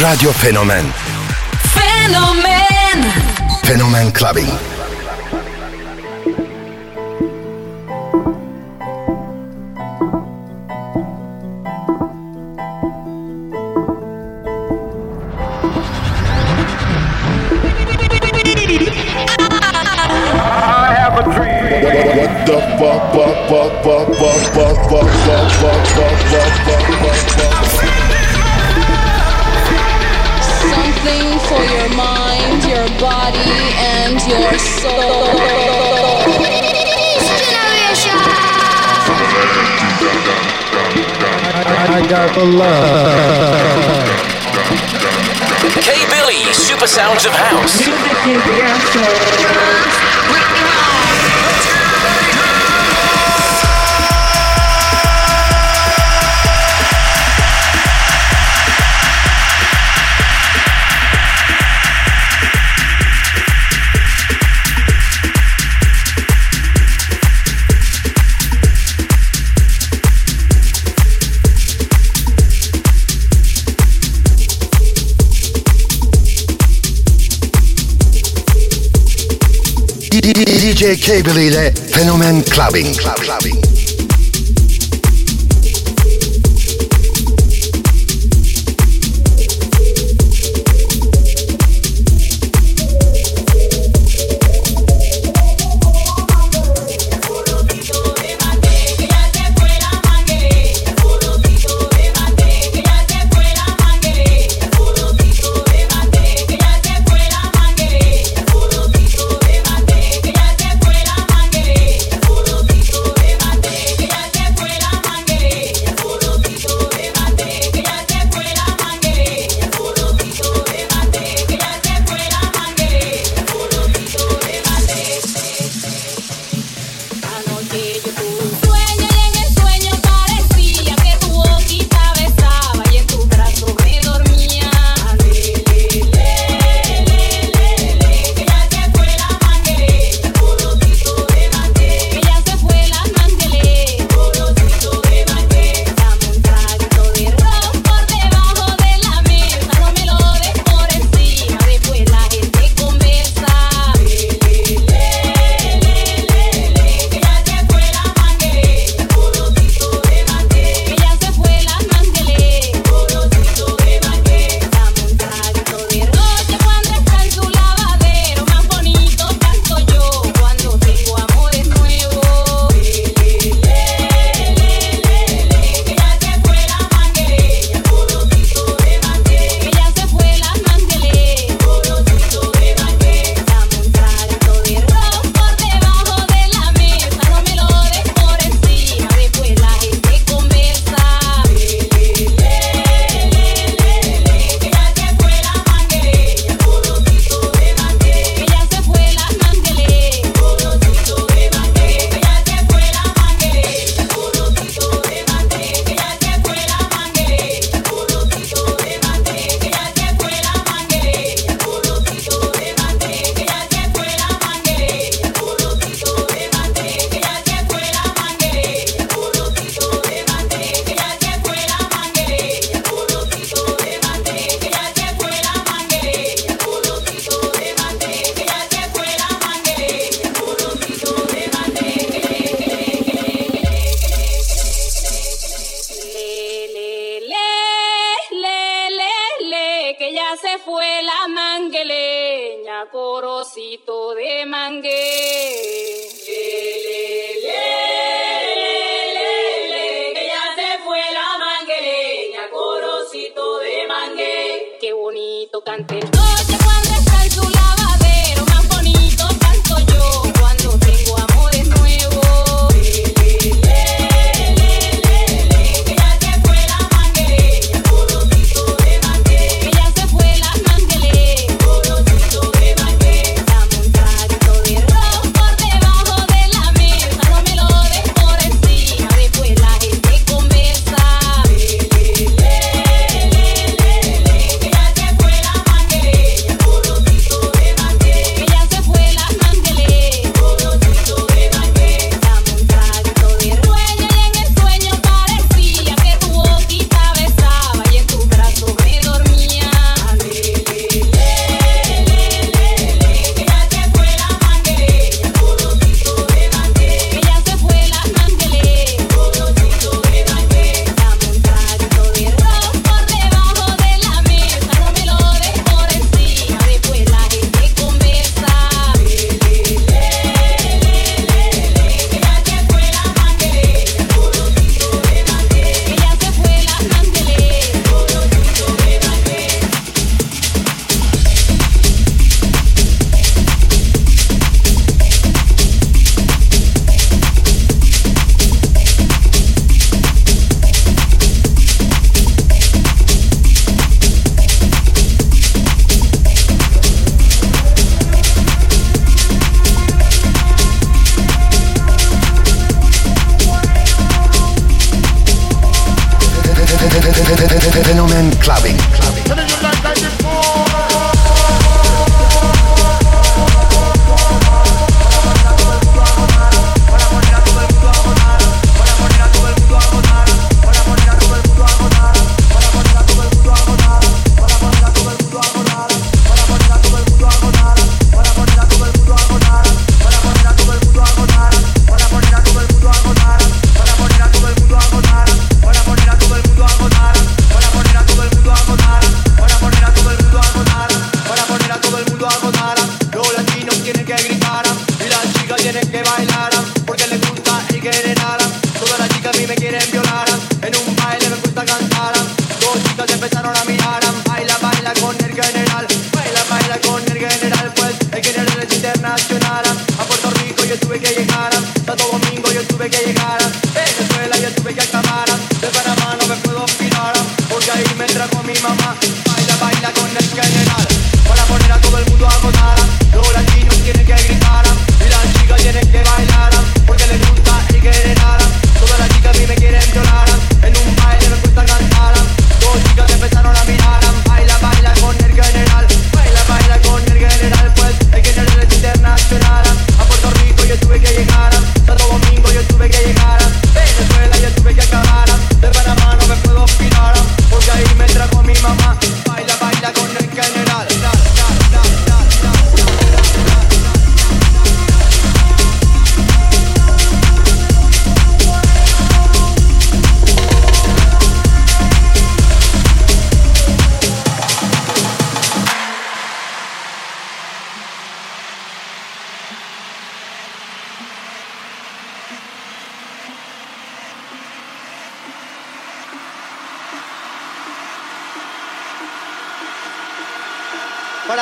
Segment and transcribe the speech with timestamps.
[0.00, 0.92] Radio Fenomen
[1.72, 2.98] Fenomen
[3.62, 4.48] Fenomen Clubbing.
[22.14, 26.43] What the fuck, fuck, fuck, fuck, fuck, fuck, fuck, fuck, fuck, fuck, fuck.
[33.00, 35.24] body and your soul.
[41.86, 43.44] I got the love.
[45.82, 46.06] K.
[46.10, 47.82] Billy, Super Sounds of House.
[80.84, 82.94] DJ Cable ile Fenomen Clubbing.
[82.96, 83.73] Clubbing.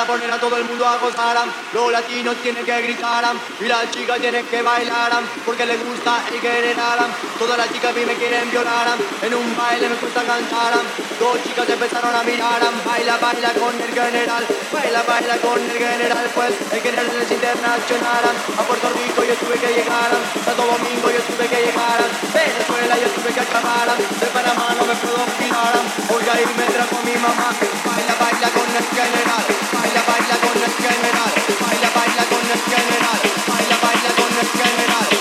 [0.03, 1.37] para poner a todo el mundo a gozar.
[1.73, 3.23] Los latinos tienen que gritar
[3.59, 5.11] y las chicas tienen que bailar
[5.45, 6.99] porque les gusta el general.
[7.39, 8.87] Todas las chicas a mí me quieren violar.
[9.21, 10.73] En un baile me gusta cantar.
[11.19, 12.61] Dos chicas empezaron a mirar.
[12.85, 14.43] Baila, baila con el general.
[14.73, 16.25] Baila, baila con el general.
[16.35, 18.23] Pues el general es internacional.
[18.59, 20.11] A Puerto Rico yo tuve que llegar.
[20.43, 21.99] Santo Domingo yo tuve que llegar.
[22.33, 23.87] Venezuela yo tuve que acabar.
[23.95, 25.75] De Panamá no me puedo fijar.
[26.11, 27.47] Hoy ahí me trajo mi mamá.
[27.87, 31.33] Baila, baila baila con el general, baila, baila con el general,
[33.47, 35.12] baila, baila con el general.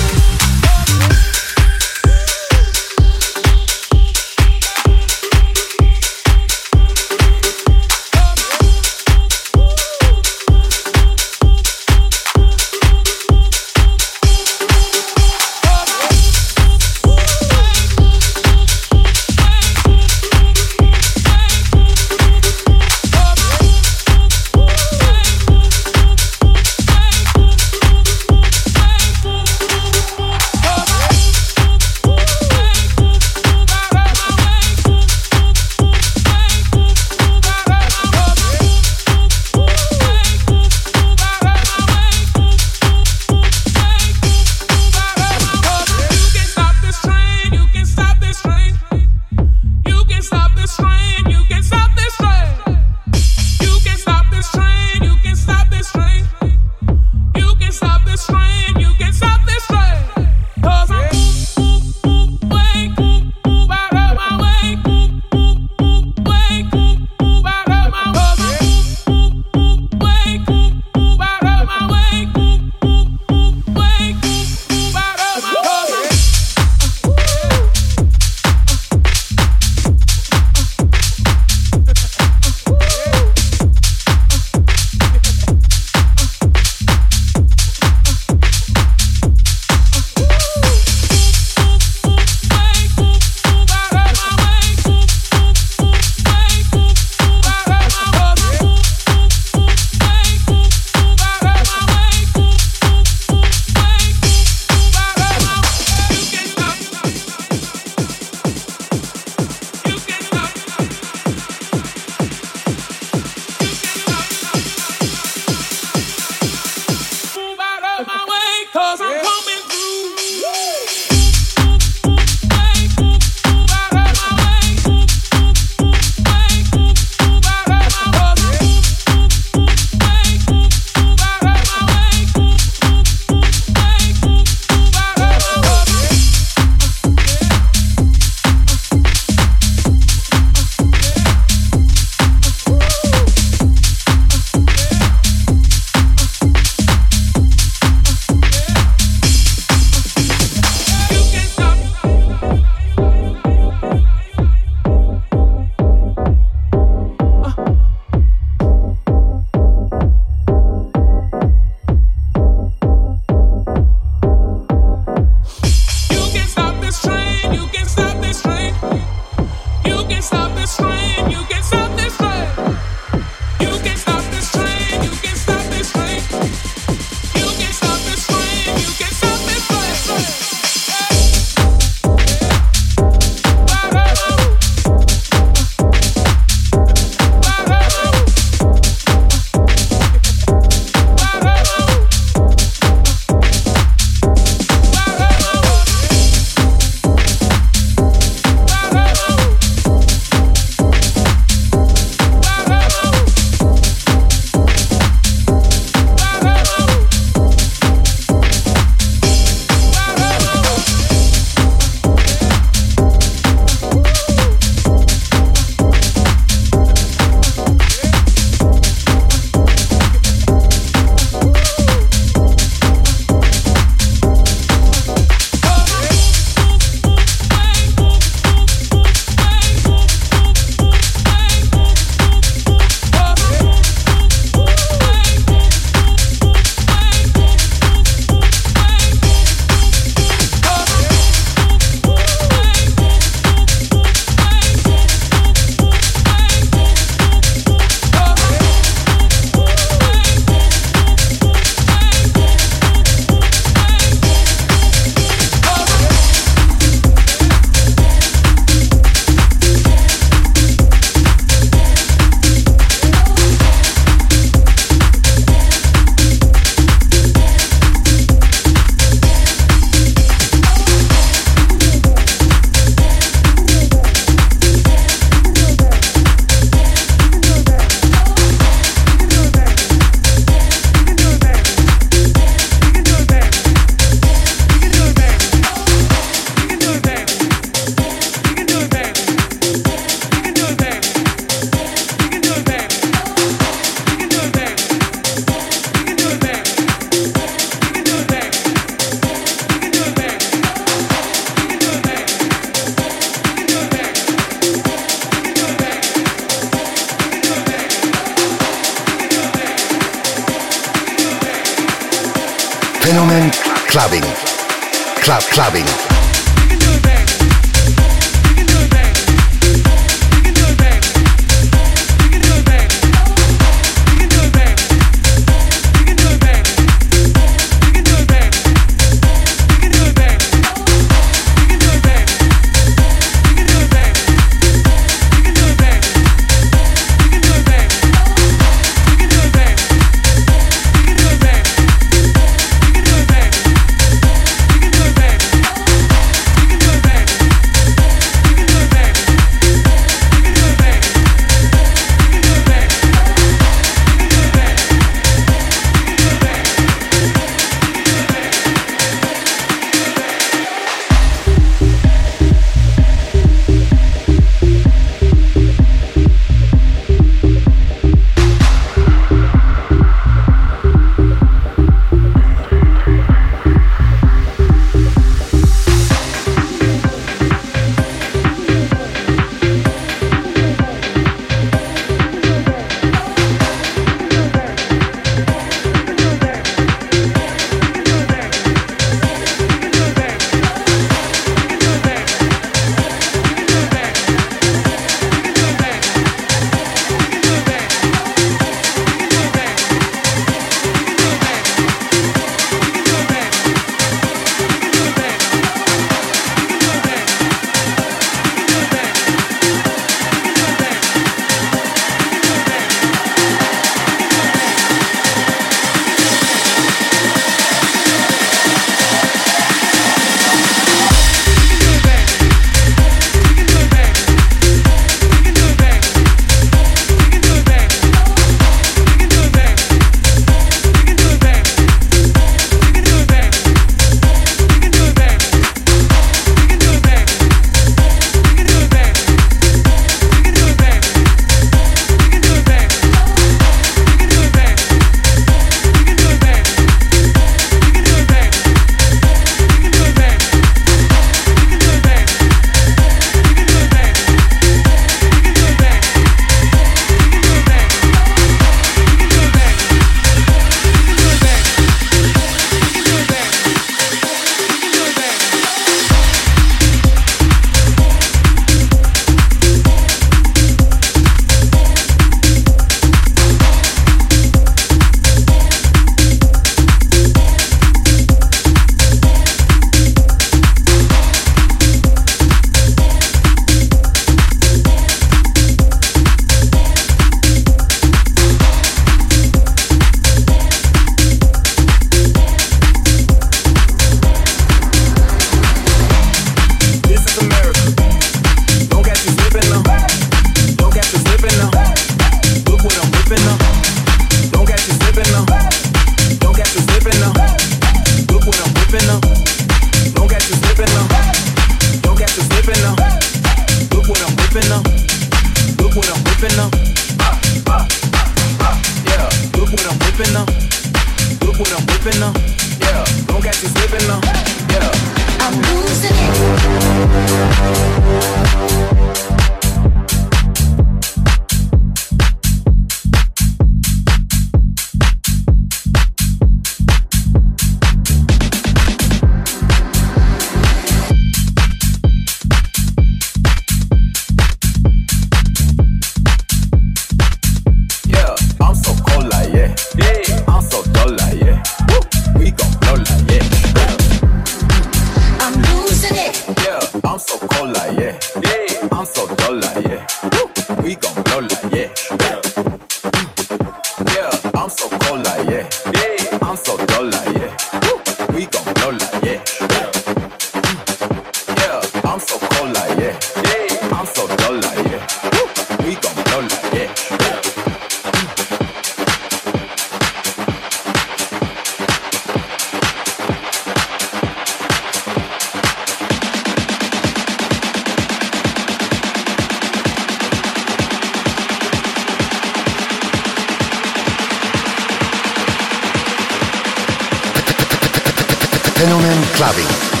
[598.81, 600.00] Fenomen Clubbing.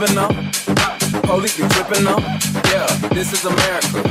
[0.00, 0.30] living up.
[1.24, 2.20] Police be tripping up.
[2.70, 4.07] Yeah, this is America.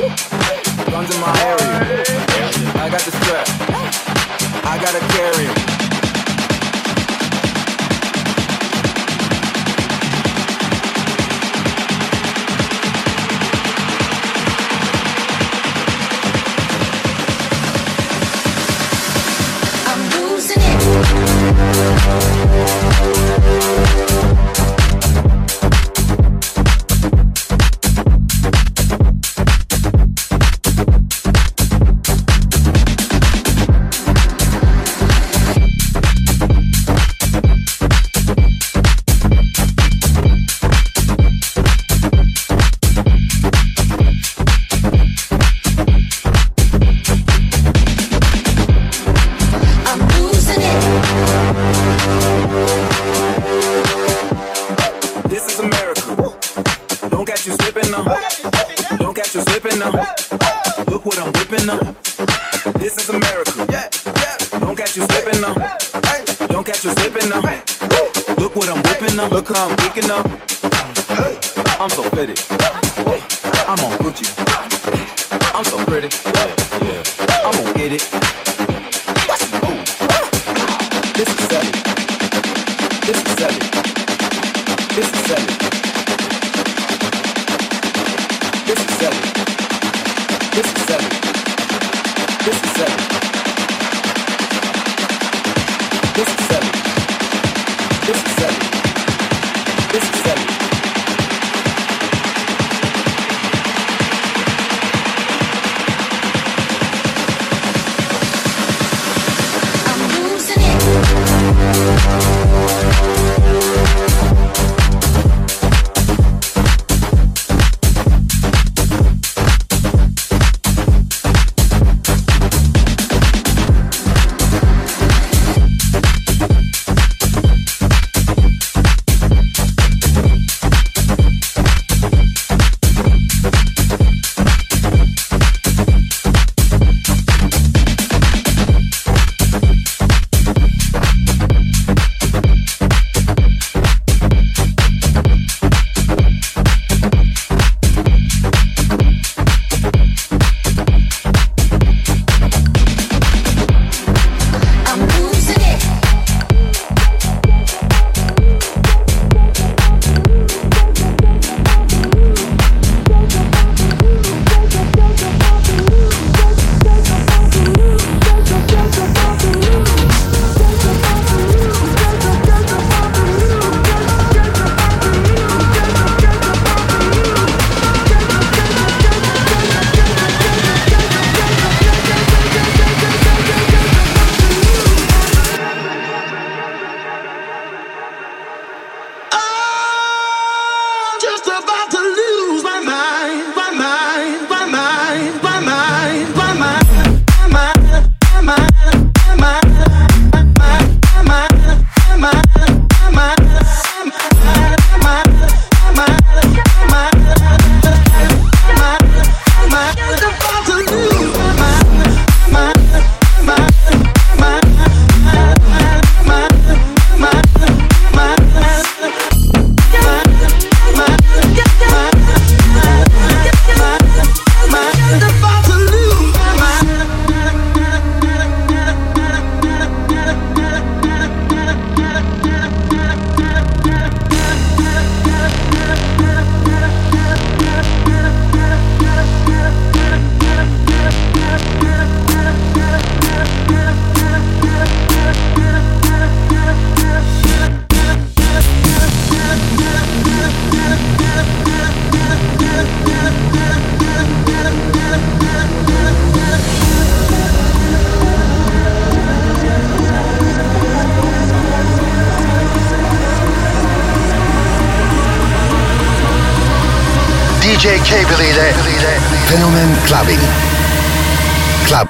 [68.57, 69.31] what I'm whipping up.
[69.31, 70.25] Look how I'm geeking up.
[71.79, 72.39] I'm so fitted.
[73.69, 74.25] I'm on Gucci.
[75.53, 76.09] I'm so pretty.
[77.45, 78.01] I'm gonna get it.
[81.13, 81.71] This is seven.
[83.05, 83.61] This is seven.
[84.95, 85.53] This is heavy.
[88.65, 89.21] This is heavy.
[90.55, 90.71] This is
[92.77, 92.97] heavy.
[96.15, 96.66] This is heavy.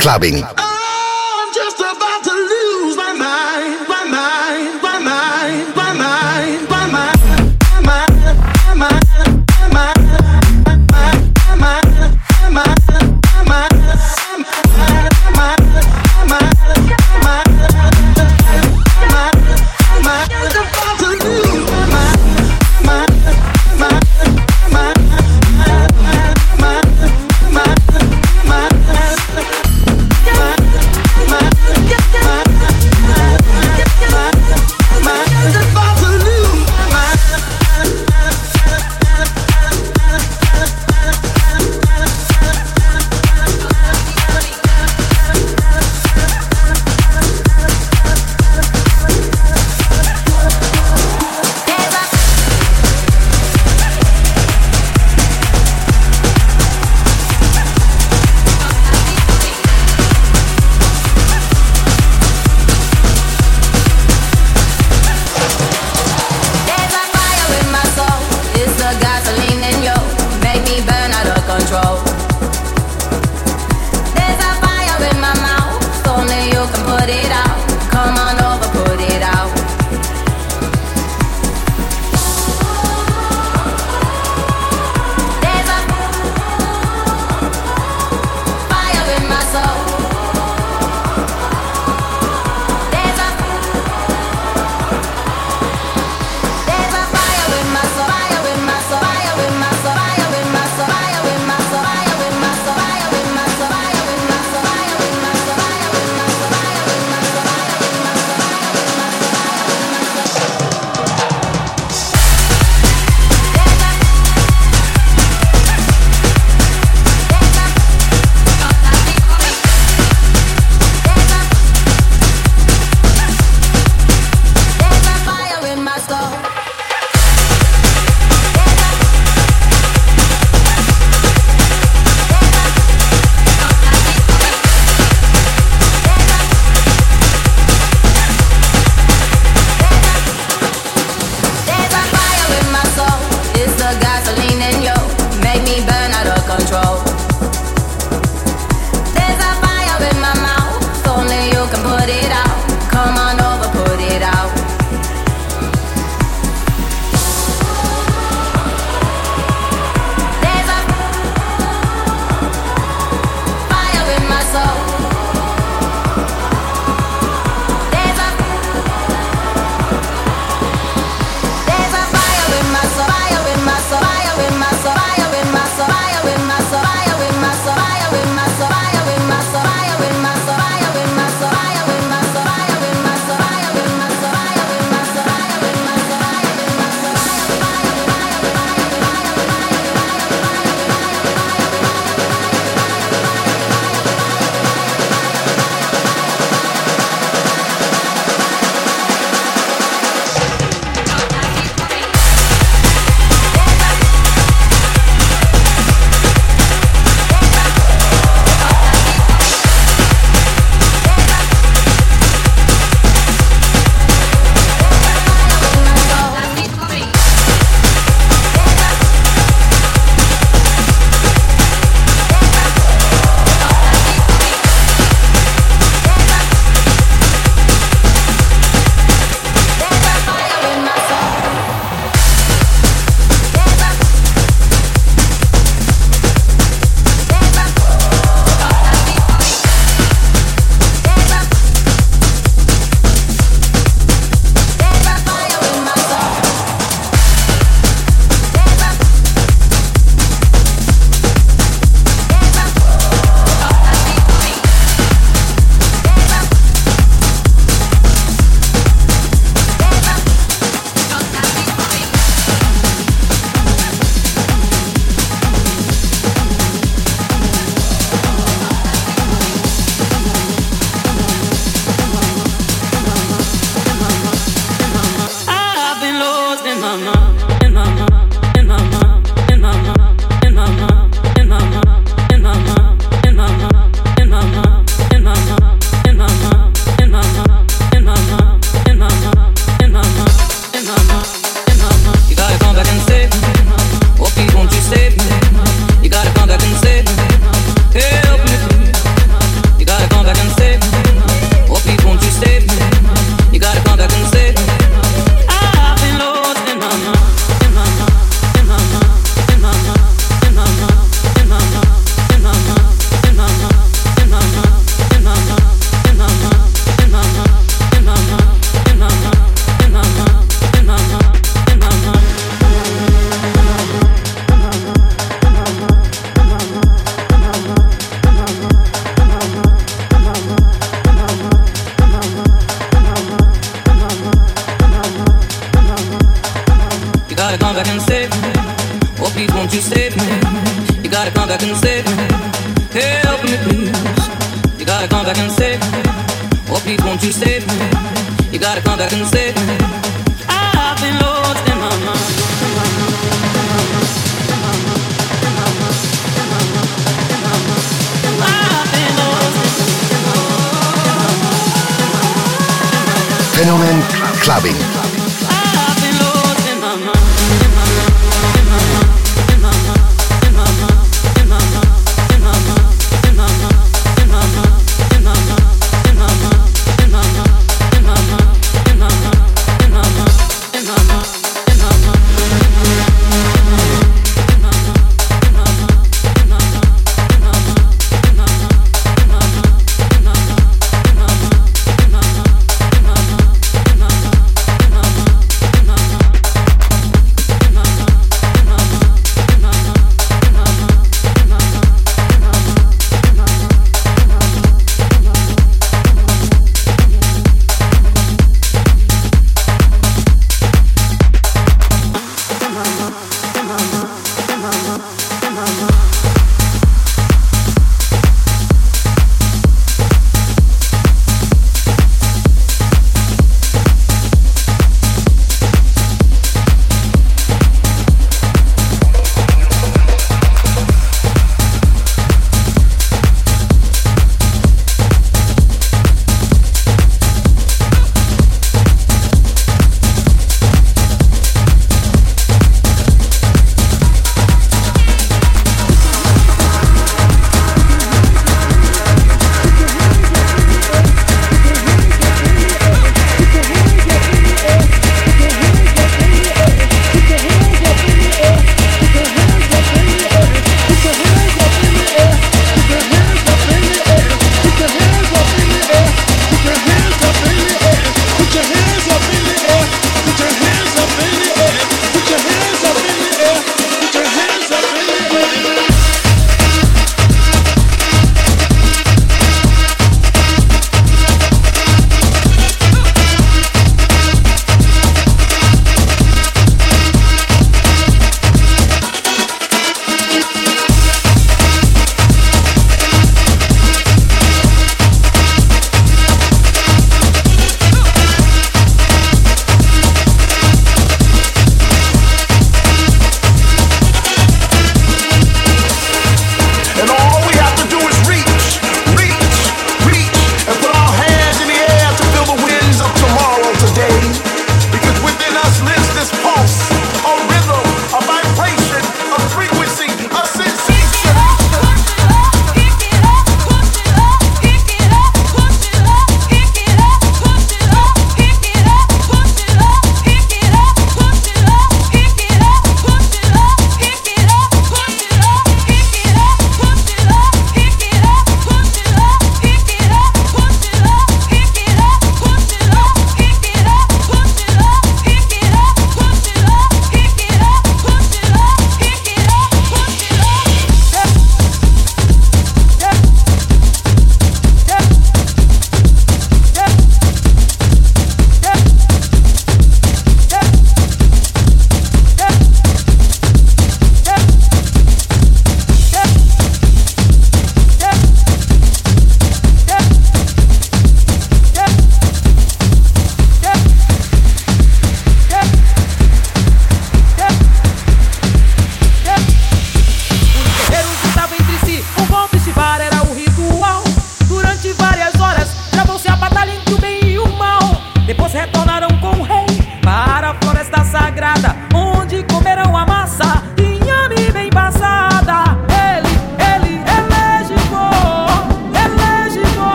[0.00, 0.59] clubbing.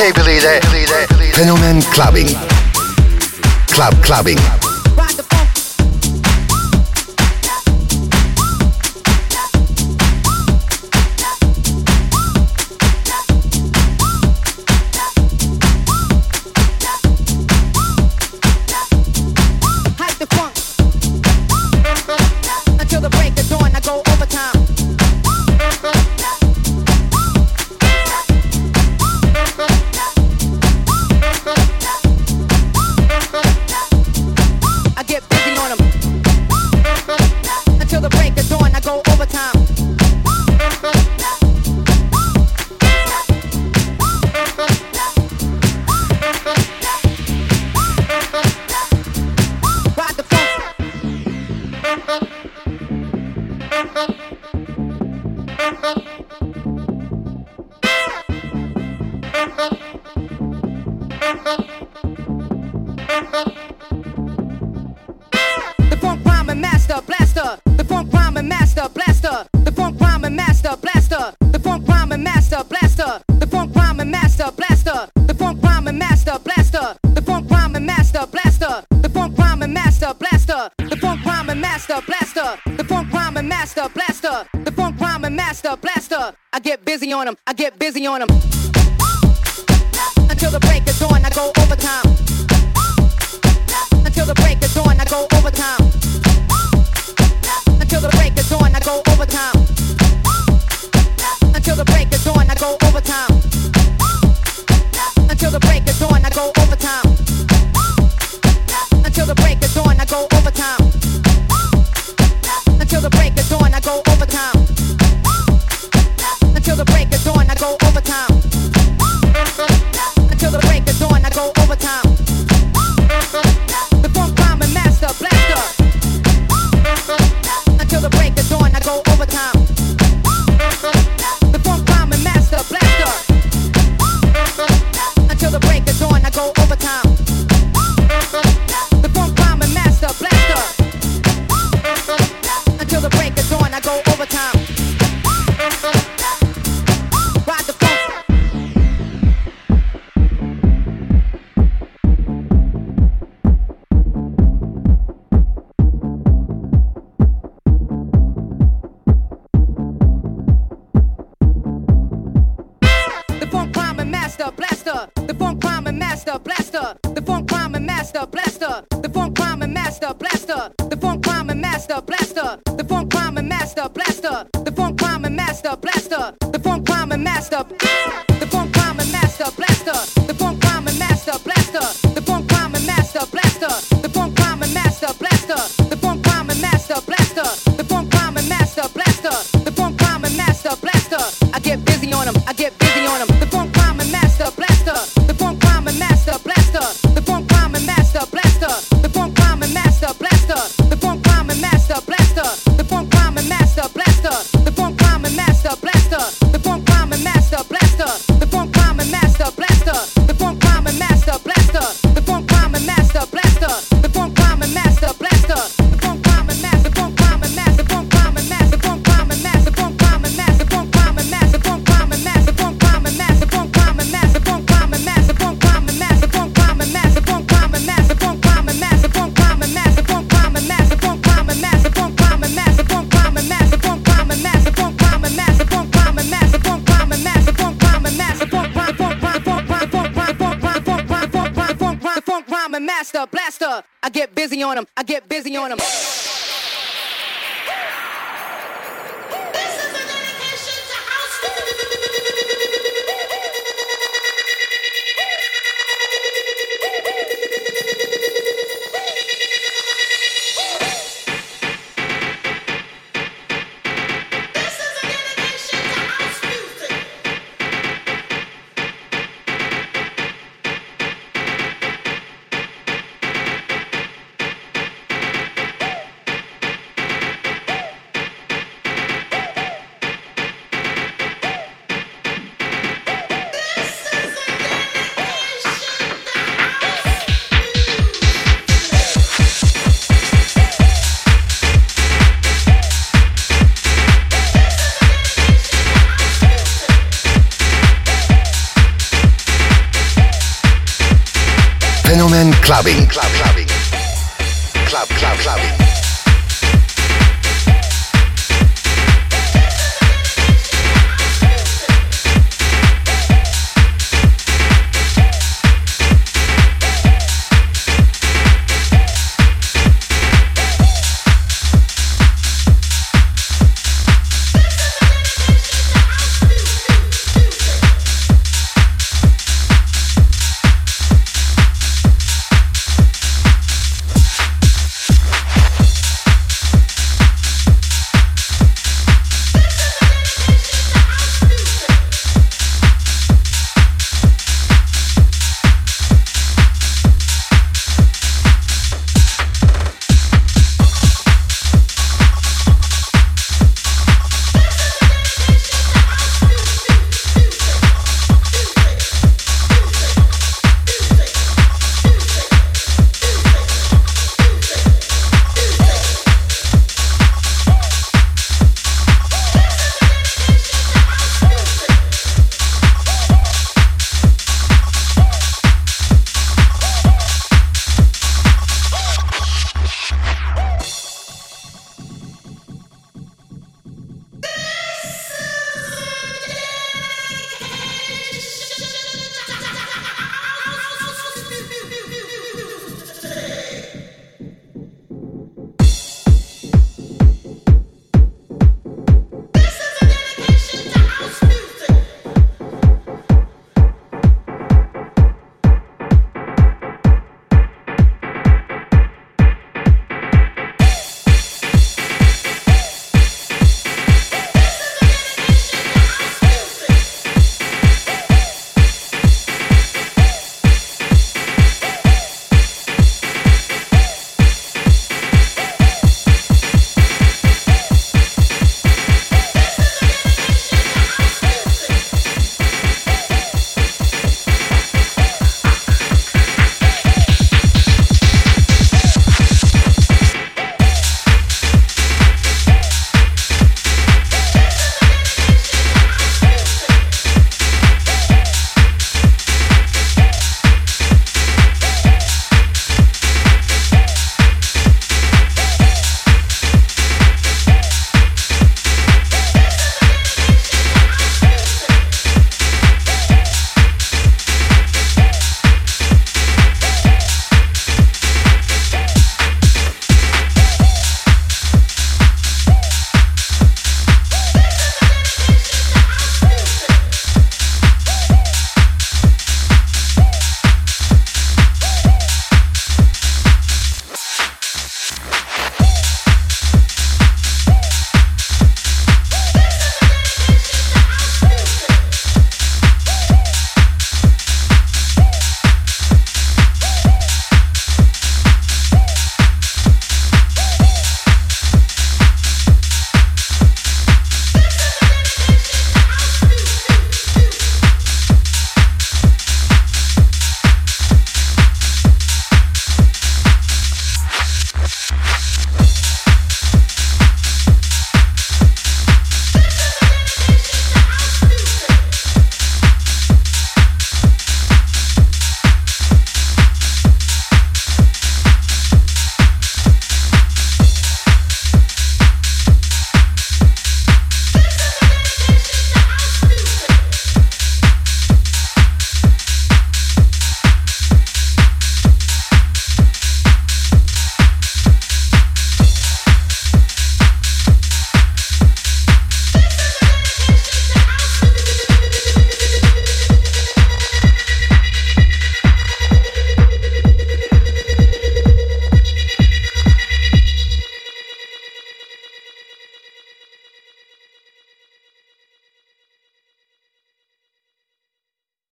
[0.00, 0.60] Ile
[1.34, 2.34] Fenomen Clubbing.
[3.66, 4.69] Club Clubbing.
[105.50, 106.24] till the break is on.
[106.24, 106.69] I go over.
[245.00, 245.78] I get busy on them.